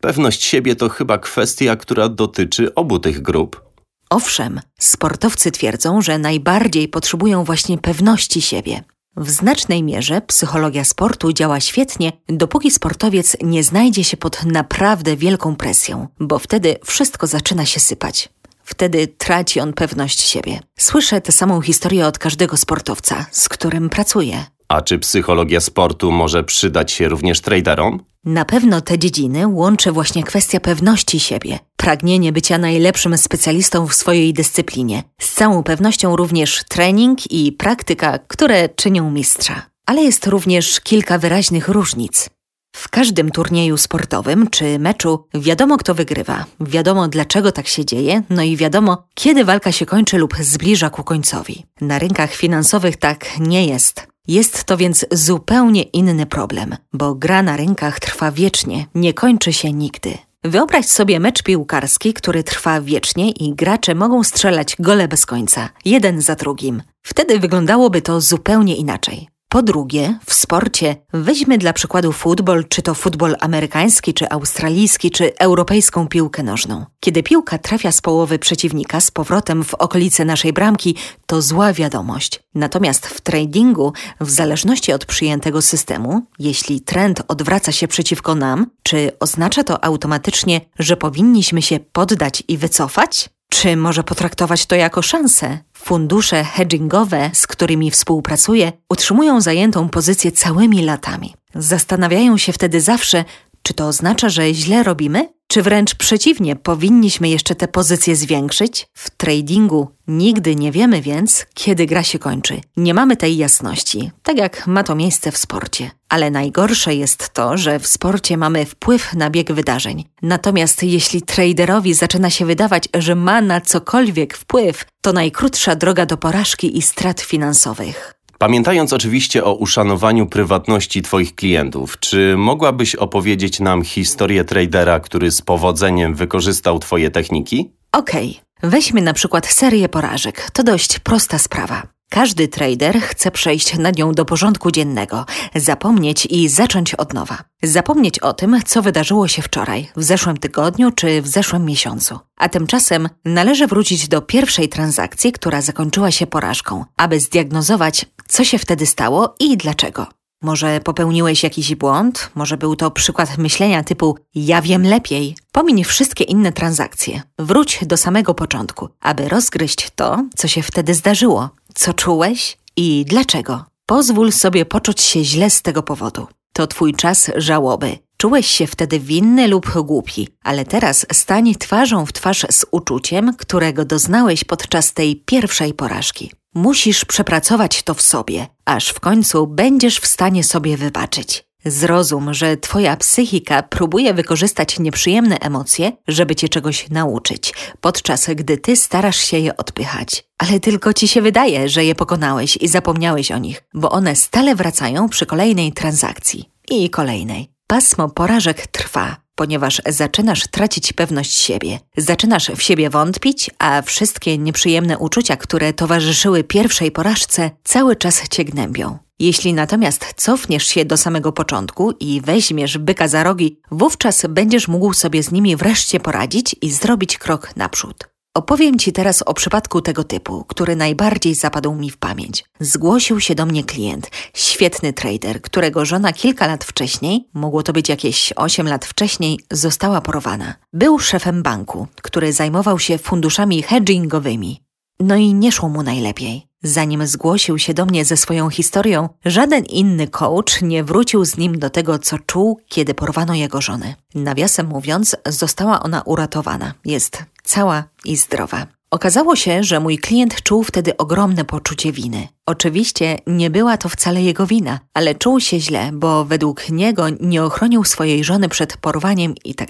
Pewność 0.00 0.42
siebie 0.42 0.76
to 0.76 0.88
chyba 0.88 1.18
kwestia, 1.18 1.76
która 1.76 2.08
dotyczy 2.08 2.74
obu 2.74 2.98
tych 2.98 3.22
grup. 3.22 3.64
Owszem, 4.10 4.60
sportowcy 4.78 5.50
twierdzą, 5.50 6.02
że 6.02 6.18
najbardziej 6.18 6.88
potrzebują 6.88 7.44
właśnie 7.44 7.78
pewności 7.78 8.42
siebie. 8.42 8.84
W 9.16 9.30
znacznej 9.30 9.82
mierze 9.82 10.20
psychologia 10.20 10.84
sportu 10.84 11.32
działa 11.32 11.60
świetnie, 11.60 12.12
dopóki 12.28 12.70
sportowiec 12.70 13.36
nie 13.42 13.64
znajdzie 13.64 14.04
się 14.04 14.16
pod 14.16 14.44
naprawdę 14.44 15.16
wielką 15.16 15.56
presją, 15.56 16.08
bo 16.20 16.38
wtedy 16.38 16.76
wszystko 16.84 17.26
zaczyna 17.26 17.66
się 17.66 17.80
sypać. 17.80 18.28
Wtedy 18.64 19.06
traci 19.06 19.60
on 19.60 19.72
pewność 19.72 20.20
siebie. 20.20 20.60
Słyszę 20.78 21.20
tę 21.20 21.32
samą 21.32 21.60
historię 21.60 22.06
od 22.06 22.18
każdego 22.18 22.56
sportowca, 22.56 23.26
z 23.30 23.48
którym 23.48 23.90
pracuję. 23.90 24.44
A 24.74 24.82
czy 24.82 24.98
psychologia 24.98 25.60
sportu 25.60 26.12
może 26.12 26.44
przydać 26.44 26.92
się 26.92 27.08
również 27.08 27.40
traderom? 27.40 28.04
Na 28.24 28.44
pewno 28.44 28.80
te 28.80 28.98
dziedziny 28.98 29.48
łączy 29.48 29.92
właśnie 29.92 30.22
kwestia 30.22 30.60
pewności 30.60 31.20
siebie, 31.20 31.58
pragnienie 31.76 32.32
bycia 32.32 32.58
najlepszym 32.58 33.18
specjalistą 33.18 33.86
w 33.86 33.94
swojej 33.94 34.32
dyscyplinie, 34.32 35.02
z 35.20 35.34
całą 35.34 35.62
pewnością 35.62 36.16
również 36.16 36.64
trening 36.68 37.32
i 37.32 37.52
praktyka, 37.52 38.18
które 38.18 38.68
czynią 38.68 39.10
mistrza. 39.10 39.62
Ale 39.86 40.02
jest 40.02 40.26
również 40.26 40.80
kilka 40.80 41.18
wyraźnych 41.18 41.68
różnic. 41.68 42.30
W 42.74 42.88
każdym 42.88 43.30
turnieju 43.30 43.76
sportowym 43.76 44.50
czy 44.50 44.78
meczu 44.78 45.26
wiadomo, 45.34 45.76
kto 45.76 45.94
wygrywa, 45.94 46.44
wiadomo, 46.60 47.08
dlaczego 47.08 47.52
tak 47.52 47.68
się 47.68 47.84
dzieje, 47.84 48.22
no 48.30 48.42
i 48.42 48.56
wiadomo, 48.56 49.06
kiedy 49.14 49.44
walka 49.44 49.72
się 49.72 49.86
kończy 49.86 50.18
lub 50.18 50.36
zbliża 50.36 50.90
ku 50.90 51.04
końcowi. 51.04 51.64
Na 51.80 51.98
rynkach 51.98 52.34
finansowych 52.34 52.96
tak 52.96 53.38
nie 53.40 53.66
jest. 53.66 54.06
Jest 54.28 54.64
to 54.64 54.76
więc 54.76 55.06
zupełnie 55.12 55.82
inny 55.82 56.26
problem, 56.26 56.76
bo 56.92 57.14
gra 57.14 57.42
na 57.42 57.56
rynkach 57.56 58.00
trwa 58.00 58.30
wiecznie, 58.32 58.86
nie 58.94 59.14
kończy 59.14 59.52
się 59.52 59.72
nigdy. 59.72 60.18
Wyobraź 60.44 60.86
sobie 60.86 61.20
mecz 61.20 61.42
piłkarski, 61.42 62.14
który 62.14 62.44
trwa 62.44 62.80
wiecznie 62.80 63.30
i 63.30 63.54
gracze 63.54 63.94
mogą 63.94 64.24
strzelać 64.24 64.76
gole 64.78 65.08
bez 65.08 65.26
końca, 65.26 65.68
jeden 65.84 66.20
za 66.20 66.34
drugim. 66.34 66.82
Wtedy 67.02 67.38
wyglądałoby 67.38 68.02
to 68.02 68.20
zupełnie 68.20 68.76
inaczej. 68.76 69.33
Po 69.54 69.62
drugie, 69.62 70.18
w 70.26 70.34
sporcie 70.34 70.96
weźmy 71.12 71.58
dla 71.58 71.72
przykładu 71.72 72.12
futbol, 72.12 72.64
czy 72.68 72.82
to 72.82 72.94
futbol 72.94 73.36
amerykański, 73.40 74.14
czy 74.14 74.30
australijski, 74.30 75.10
czy 75.10 75.38
europejską 75.38 76.08
piłkę 76.08 76.42
nożną. 76.42 76.86
Kiedy 77.00 77.22
piłka 77.22 77.58
trafia 77.58 77.92
z 77.92 78.00
połowy 78.00 78.38
przeciwnika 78.38 79.00
z 79.00 79.10
powrotem 79.10 79.64
w 79.64 79.74
okolice 79.74 80.24
naszej 80.24 80.52
bramki, 80.52 80.96
to 81.26 81.42
zła 81.42 81.72
wiadomość. 81.72 82.40
Natomiast 82.54 83.06
w 83.06 83.20
tradingu, 83.20 83.92
w 84.20 84.30
zależności 84.30 84.92
od 84.92 85.06
przyjętego 85.06 85.62
systemu, 85.62 86.22
jeśli 86.38 86.80
trend 86.80 87.22
odwraca 87.28 87.72
się 87.72 87.88
przeciwko 87.88 88.34
nam, 88.34 88.66
czy 88.82 89.10
oznacza 89.20 89.64
to 89.64 89.84
automatycznie, 89.84 90.60
że 90.78 90.96
powinniśmy 90.96 91.62
się 91.62 91.80
poddać 91.80 92.42
i 92.48 92.58
wycofać? 92.58 93.30
Czy 93.48 93.76
może 93.76 94.04
potraktować 94.04 94.66
to 94.66 94.74
jako 94.74 95.02
szansę? 95.02 95.58
Fundusze 95.84 96.44
hedgingowe, 96.44 97.30
z 97.32 97.46
którymi 97.46 97.90
współpracuję, 97.90 98.72
utrzymują 98.88 99.40
zajętą 99.40 99.88
pozycję 99.88 100.32
całymi 100.32 100.84
latami. 100.84 101.34
Zastanawiają 101.54 102.36
się 102.36 102.52
wtedy 102.52 102.80
zawsze, 102.80 103.24
czy 103.64 103.74
to 103.74 103.88
oznacza, 103.88 104.28
że 104.28 104.54
źle 104.54 104.82
robimy? 104.82 105.28
Czy 105.46 105.62
wręcz 105.62 105.94
przeciwnie, 105.94 106.56
powinniśmy 106.56 107.28
jeszcze 107.28 107.54
te 107.54 107.68
pozycje 107.68 108.16
zwiększyć? 108.16 108.86
W 108.94 109.10
tradingu 109.10 109.88
nigdy 110.08 110.56
nie 110.56 110.72
wiemy 110.72 111.02
więc, 111.02 111.46
kiedy 111.54 111.86
gra 111.86 112.02
się 112.02 112.18
kończy. 112.18 112.60
Nie 112.76 112.94
mamy 112.94 113.16
tej 113.16 113.36
jasności, 113.36 114.10
tak 114.22 114.38
jak 114.38 114.66
ma 114.66 114.84
to 114.84 114.94
miejsce 114.94 115.32
w 115.32 115.36
sporcie. 115.36 115.90
Ale 116.08 116.30
najgorsze 116.30 116.94
jest 116.94 117.28
to, 117.32 117.56
że 117.56 117.78
w 117.78 117.86
sporcie 117.86 118.36
mamy 118.36 118.64
wpływ 118.64 119.14
na 119.14 119.30
bieg 119.30 119.52
wydarzeń. 119.52 120.04
Natomiast 120.22 120.82
jeśli 120.82 121.22
traderowi 121.22 121.94
zaczyna 121.94 122.30
się 122.30 122.46
wydawać, 122.46 122.88
że 122.94 123.14
ma 123.14 123.40
na 123.40 123.60
cokolwiek 123.60 124.36
wpływ, 124.36 124.84
to 125.00 125.12
najkrótsza 125.12 125.76
droga 125.76 126.06
do 126.06 126.16
porażki 126.16 126.78
i 126.78 126.82
strat 126.82 127.20
finansowych. 127.20 128.13
Pamiętając 128.38 128.92
oczywiście 128.92 129.44
o 129.44 129.54
uszanowaniu 129.54 130.26
prywatności 130.26 131.02
Twoich 131.02 131.34
klientów, 131.34 132.00
czy 132.00 132.34
mogłabyś 132.36 132.94
opowiedzieć 132.94 133.60
nam 133.60 133.82
historię 133.82 134.44
tradera, 134.44 135.00
który 135.00 135.30
z 135.30 135.42
powodzeniem 135.42 136.14
wykorzystał 136.14 136.78
Twoje 136.78 137.10
techniki? 137.10 137.70
Okej, 137.92 138.40
okay. 138.58 138.70
weźmy 138.70 139.02
na 139.02 139.12
przykład 139.12 139.46
serię 139.46 139.88
porażek. 139.88 140.50
To 140.52 140.62
dość 140.62 140.98
prosta 140.98 141.38
sprawa. 141.38 141.93
Każdy 142.14 142.48
trader 142.48 143.00
chce 143.00 143.30
przejść 143.30 143.78
nad 143.78 143.98
nią 143.98 144.12
do 144.12 144.24
porządku 144.24 144.70
dziennego, 144.70 145.26
zapomnieć 145.54 146.26
i 146.26 146.48
zacząć 146.48 146.94
od 146.94 147.14
nowa. 147.14 147.38
Zapomnieć 147.62 148.18
o 148.18 148.32
tym, 148.32 148.60
co 148.66 148.82
wydarzyło 148.82 149.28
się 149.28 149.42
wczoraj, 149.42 149.90
w 149.96 150.02
zeszłym 150.02 150.36
tygodniu 150.36 150.90
czy 150.90 151.22
w 151.22 151.28
zeszłym 151.28 151.64
miesiącu. 151.64 152.18
A 152.36 152.48
tymczasem 152.48 153.08
należy 153.24 153.66
wrócić 153.66 154.08
do 154.08 154.22
pierwszej 154.22 154.68
transakcji, 154.68 155.32
która 155.32 155.62
zakończyła 155.62 156.10
się 156.10 156.26
porażką, 156.26 156.84
aby 156.96 157.20
zdiagnozować, 157.20 158.06
co 158.28 158.44
się 158.44 158.58
wtedy 158.58 158.86
stało 158.86 159.34
i 159.40 159.56
dlaczego. 159.56 160.06
Może 160.42 160.80
popełniłeś 160.80 161.42
jakiś 161.42 161.74
błąd? 161.74 162.30
Może 162.34 162.56
był 162.56 162.76
to 162.76 162.90
przykład 162.90 163.38
myślenia 163.38 163.84
typu 163.84 164.18
ja 164.34 164.62
wiem 164.62 164.86
lepiej. 164.86 165.36
Pomiń 165.52 165.84
wszystkie 165.84 166.24
inne 166.24 166.52
transakcje. 166.52 167.22
Wróć 167.38 167.78
do 167.82 167.96
samego 167.96 168.34
początku, 168.34 168.88
aby 169.00 169.28
rozgryźć 169.28 169.90
to, 169.96 170.24
co 170.36 170.48
się 170.48 170.62
wtedy 170.62 170.94
zdarzyło. 170.94 171.50
Co 171.74 171.94
czułeś 171.94 172.58
i 172.76 173.04
dlaczego? 173.08 173.64
Pozwól 173.86 174.32
sobie 174.32 174.64
poczuć 174.64 175.00
się 175.00 175.24
źle 175.24 175.50
z 175.50 175.62
tego 175.62 175.82
powodu. 175.82 176.26
To 176.52 176.66
twój 176.66 176.94
czas 176.94 177.30
żałoby. 177.36 177.98
Czułeś 178.16 178.46
się 178.46 178.66
wtedy 178.66 179.00
winny 179.00 179.48
lub 179.48 179.70
głupi, 179.82 180.28
ale 180.44 180.64
teraz 180.64 181.06
stań 181.12 181.54
twarzą 181.54 182.06
w 182.06 182.12
twarz 182.12 182.46
z 182.50 182.66
uczuciem, 182.70 183.36
którego 183.36 183.84
doznałeś 183.84 184.44
podczas 184.44 184.92
tej 184.92 185.16
pierwszej 185.16 185.74
porażki. 185.74 186.32
Musisz 186.54 187.04
przepracować 187.04 187.82
to 187.82 187.94
w 187.94 188.02
sobie, 188.02 188.46
aż 188.64 188.88
w 188.88 189.00
końcu 189.00 189.46
będziesz 189.46 190.00
w 190.00 190.06
stanie 190.06 190.44
sobie 190.44 190.76
wybaczyć. 190.76 191.44
Zrozum, 191.64 192.34
że 192.34 192.56
twoja 192.56 192.96
psychika 192.96 193.62
próbuje 193.62 194.14
wykorzystać 194.14 194.78
nieprzyjemne 194.78 195.38
emocje, 195.38 195.92
żeby 196.08 196.36
cię 196.36 196.48
czegoś 196.48 196.90
nauczyć, 196.90 197.54
podczas 197.80 198.26
gdy 198.26 198.58
ty 198.58 198.76
starasz 198.76 199.16
się 199.16 199.38
je 199.38 199.56
odpychać. 199.56 200.24
Ale 200.38 200.60
tylko 200.60 200.92
ci 200.92 201.08
się 201.08 201.22
wydaje, 201.22 201.68
że 201.68 201.84
je 201.84 201.94
pokonałeś 201.94 202.56
i 202.56 202.68
zapomniałeś 202.68 203.32
o 203.32 203.38
nich, 203.38 203.62
bo 203.74 203.90
one 203.90 204.16
stale 204.16 204.54
wracają 204.54 205.08
przy 205.08 205.26
kolejnej 205.26 205.72
transakcji 205.72 206.50
i 206.70 206.90
kolejnej. 206.90 207.50
Pasmo 207.66 208.08
porażek 208.08 208.66
trwa, 208.66 209.16
ponieważ 209.34 209.82
zaczynasz 209.86 210.46
tracić 210.46 210.92
pewność 210.92 211.34
siebie, 211.34 211.78
zaczynasz 211.96 212.50
w 212.50 212.62
siebie 212.62 212.90
wątpić, 212.90 213.50
a 213.58 213.82
wszystkie 213.82 214.38
nieprzyjemne 214.38 214.98
uczucia, 214.98 215.36
które 215.36 215.72
towarzyszyły 215.72 216.44
pierwszej 216.44 216.90
porażce, 216.90 217.50
cały 217.64 217.96
czas 217.96 218.28
cię 218.28 218.44
gnębią. 218.44 218.98
Jeśli 219.18 219.54
natomiast 219.54 220.14
cofniesz 220.16 220.66
się 220.66 220.84
do 220.84 220.96
samego 220.96 221.32
początku 221.32 221.92
i 222.00 222.20
weźmiesz 222.20 222.78
byka 222.78 223.08
za 223.08 223.22
rogi, 223.22 223.60
wówczas 223.70 224.26
będziesz 224.28 224.68
mógł 224.68 224.92
sobie 224.92 225.22
z 225.22 225.32
nimi 225.32 225.56
wreszcie 225.56 226.00
poradzić 226.00 226.56
i 226.62 226.70
zrobić 226.70 227.18
krok 227.18 227.56
naprzód. 227.56 228.13
Opowiem 228.36 228.78
Ci 228.78 228.92
teraz 228.92 229.22
o 229.22 229.34
przypadku 229.34 229.80
tego 229.80 230.04
typu, 230.04 230.44
który 230.44 230.76
najbardziej 230.76 231.34
zapadł 231.34 231.74
mi 231.74 231.90
w 231.90 231.96
pamięć. 231.96 232.44
Zgłosił 232.60 233.20
się 233.20 233.34
do 233.34 233.46
mnie 233.46 233.64
klient, 233.64 234.10
świetny 234.34 234.92
trader, 234.92 235.42
którego 235.42 235.84
żona 235.84 236.12
kilka 236.12 236.46
lat 236.46 236.64
wcześniej, 236.64 237.28
mogło 237.34 237.62
to 237.62 237.72
być 237.72 237.88
jakieś 237.88 238.32
8 238.36 238.68
lat 238.68 238.84
wcześniej, 238.84 239.40
została 239.50 240.00
porowana. 240.00 240.54
Był 240.72 240.98
szefem 240.98 241.42
banku, 241.42 241.86
który 242.02 242.32
zajmował 242.32 242.78
się 242.78 242.98
funduszami 242.98 243.62
hedgingowymi. 243.62 244.60
No 245.00 245.16
i 245.16 245.34
nie 245.34 245.52
szło 245.52 245.68
mu 245.68 245.82
najlepiej. 245.82 246.46
Zanim 246.66 247.06
zgłosił 247.06 247.58
się 247.58 247.74
do 247.74 247.86
mnie 247.86 248.04
ze 248.04 248.16
swoją 248.16 248.50
historią, 248.50 249.08
żaden 249.24 249.64
inny 249.64 250.08
coach 250.08 250.62
nie 250.62 250.84
wrócił 250.84 251.24
z 251.24 251.36
nim 251.36 251.58
do 251.58 251.70
tego, 251.70 251.98
co 251.98 252.18
czuł, 252.18 252.60
kiedy 252.68 252.94
porwano 252.94 253.34
jego 253.34 253.60
żonę. 253.60 253.94
Nawiasem 254.14 254.66
mówiąc, 254.66 255.16
została 255.26 255.82
ona 255.82 256.02
uratowana. 256.02 256.74
Jest 256.84 257.22
cała 257.42 257.84
i 258.04 258.16
zdrowa. 258.16 258.66
Okazało 258.90 259.36
się, 259.36 259.64
że 259.64 259.80
mój 259.80 259.98
klient 259.98 260.42
czuł 260.42 260.62
wtedy 260.62 260.96
ogromne 260.96 261.44
poczucie 261.44 261.92
winy. 261.92 262.28
Oczywiście 262.46 263.18
nie 263.26 263.50
była 263.50 263.76
to 263.76 263.88
wcale 263.88 264.22
jego 264.22 264.46
wina, 264.46 264.80
ale 264.94 265.14
czuł 265.14 265.40
się 265.40 265.60
źle, 265.60 265.90
bo 265.92 266.24
według 266.24 266.68
niego 266.68 267.06
nie 267.20 267.44
ochronił 267.44 267.84
swojej 267.84 268.24
żony 268.24 268.48
przed 268.48 268.76
porwaniem 268.76 269.34
i 269.44 269.54
tak. 269.54 269.68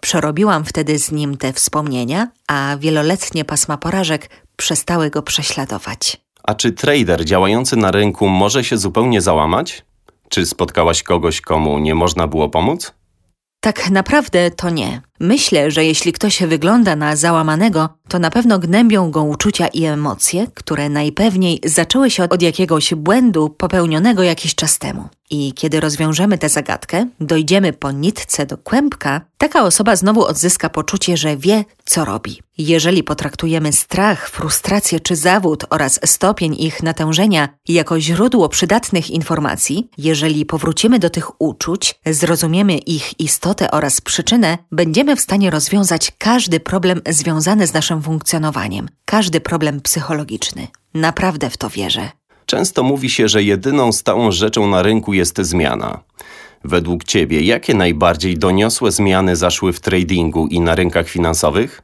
Przerobiłam 0.00 0.64
wtedy 0.64 0.98
z 0.98 1.12
nim 1.12 1.36
te 1.36 1.52
wspomnienia, 1.52 2.28
a 2.48 2.76
wieloletnie 2.80 3.44
pasma 3.44 3.76
porażek 3.76 4.30
przestały 4.56 5.10
go 5.10 5.22
prześladować. 5.22 6.23
A 6.46 6.54
czy 6.54 6.72
trader 6.72 7.24
działający 7.24 7.76
na 7.76 7.90
rynku 7.90 8.28
może 8.28 8.64
się 8.64 8.78
zupełnie 8.78 9.20
załamać? 9.20 9.84
Czy 10.28 10.46
spotkałaś 10.46 11.02
kogoś, 11.02 11.40
komu 11.40 11.78
nie 11.78 11.94
można 11.94 12.26
było 12.26 12.48
pomóc? 12.48 12.94
Tak 13.60 13.90
naprawdę 13.90 14.50
to 14.50 14.70
nie. 14.70 15.00
Myślę, 15.20 15.70
że 15.70 15.84
jeśli 15.84 16.12
ktoś 16.12 16.42
wygląda 16.42 16.96
na 16.96 17.16
załamanego, 17.16 17.88
to 18.08 18.18
na 18.18 18.30
pewno 18.30 18.58
gnębią 18.58 19.10
go 19.10 19.22
uczucia 19.22 19.66
i 19.66 19.84
emocje, 19.84 20.46
które 20.54 20.88
najpewniej 20.88 21.60
zaczęły 21.64 22.10
się 22.10 22.28
od 22.28 22.42
jakiegoś 22.42 22.94
błędu 22.94 23.50
popełnionego 23.50 24.22
jakiś 24.22 24.54
czas 24.54 24.78
temu. 24.78 25.08
I 25.30 25.52
kiedy 25.52 25.80
rozwiążemy 25.80 26.38
tę 26.38 26.48
zagadkę, 26.48 27.06
dojdziemy 27.20 27.72
po 27.72 27.92
nitce 27.92 28.46
do 28.46 28.58
kłębka, 28.58 29.20
taka 29.38 29.62
osoba 29.62 29.96
znowu 29.96 30.24
odzyska 30.24 30.68
poczucie, 30.68 31.16
że 31.16 31.36
wie, 31.36 31.64
co 31.84 32.04
robi. 32.04 32.40
Jeżeli 32.58 33.02
potraktujemy 33.02 33.72
strach, 33.72 34.28
frustrację 34.28 35.00
czy 35.00 35.16
zawód 35.16 35.64
oraz 35.70 36.00
stopień 36.04 36.56
ich 36.58 36.82
natężenia 36.82 37.48
jako 37.68 38.00
źródło 38.00 38.48
przydatnych 38.48 39.10
informacji, 39.10 39.88
jeżeli 39.98 40.46
powrócimy 40.46 40.98
do 40.98 41.10
tych 41.10 41.40
uczuć, 41.40 41.94
zrozumiemy 42.06 42.78
ich 42.78 43.20
istotę 43.20 43.70
oraz 43.70 44.00
przyczynę, 44.00 44.58
będziemy 44.72 45.03
w 45.12 45.20
stanie 45.20 45.50
rozwiązać 45.50 46.12
każdy 46.18 46.60
problem 46.60 47.00
związany 47.08 47.66
z 47.66 47.72
naszym 47.72 48.02
funkcjonowaniem, 48.02 48.88
każdy 49.04 49.40
problem 49.40 49.80
psychologiczny. 49.80 50.68
Naprawdę 50.94 51.50
w 51.50 51.56
to 51.56 51.70
wierzę. 51.70 52.10
Często 52.46 52.82
mówi 52.82 53.10
się, 53.10 53.28
że 53.28 53.42
jedyną 53.42 53.92
stałą 53.92 54.32
rzeczą 54.32 54.68
na 54.68 54.82
rynku 54.82 55.12
jest 55.12 55.38
zmiana. 55.40 56.00
Według 56.64 57.04
Ciebie, 57.04 57.40
jakie 57.40 57.74
najbardziej 57.74 58.38
doniosłe 58.38 58.92
zmiany 58.92 59.36
zaszły 59.36 59.72
w 59.72 59.80
tradingu 59.80 60.46
i 60.46 60.60
na 60.60 60.74
rynkach 60.74 61.08
finansowych? 61.08 61.82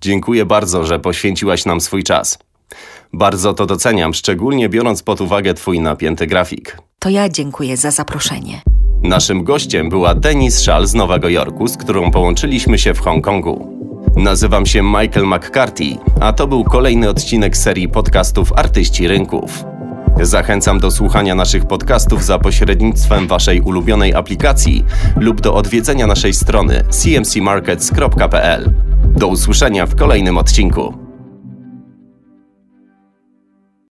Dziękuję 0.00 0.46
bardzo, 0.46 0.84
że 0.84 0.98
poświęciłaś 0.98 1.64
nam 1.64 1.80
swój 1.80 2.04
czas. 2.04 2.38
Bardzo 3.12 3.54
to 3.54 3.66
doceniam, 3.66 4.14
szczególnie 4.14 4.68
biorąc 4.68 5.02
pod 5.02 5.20
uwagę 5.20 5.54
Twój 5.54 5.80
napięty 5.80 6.26
grafik. 6.26 6.78
To 6.98 7.08
ja 7.08 7.28
dziękuję 7.28 7.76
za 7.76 7.90
zaproszenie. 7.90 8.62
Naszym 9.02 9.44
gościem 9.44 9.88
była 9.88 10.14
Denise 10.14 10.58
Schall 10.58 10.86
z 10.86 10.94
Nowego 10.94 11.28
Jorku, 11.28 11.68
z 11.68 11.76
którą 11.76 12.10
połączyliśmy 12.10 12.78
się 12.78 12.94
w 12.94 13.00
Hongkongu. 13.00 13.78
Nazywam 14.16 14.66
się 14.66 14.82
Michael 14.82 15.26
McCarthy, 15.26 15.96
a 16.20 16.32
to 16.32 16.46
był 16.46 16.64
kolejny 16.64 17.08
odcinek 17.08 17.56
serii 17.56 17.88
podcastów 17.88 18.52
Artyści 18.52 19.08
Rynków. 19.08 19.64
Zachęcam 20.22 20.80
do 20.80 20.90
słuchania 20.90 21.34
naszych 21.34 21.64
podcastów 21.64 22.24
za 22.24 22.38
pośrednictwem 22.38 23.26
Waszej 23.26 23.60
ulubionej 23.60 24.14
aplikacji 24.14 24.84
lub 25.16 25.40
do 25.40 25.54
odwiedzenia 25.54 26.06
naszej 26.06 26.34
strony 26.34 26.84
cmcmarkets.pl. 26.90 28.70
Do 29.16 29.26
usłyszenia 29.26 29.86
w 29.86 29.96
kolejnym 29.96 30.38
odcinku. 30.38 30.97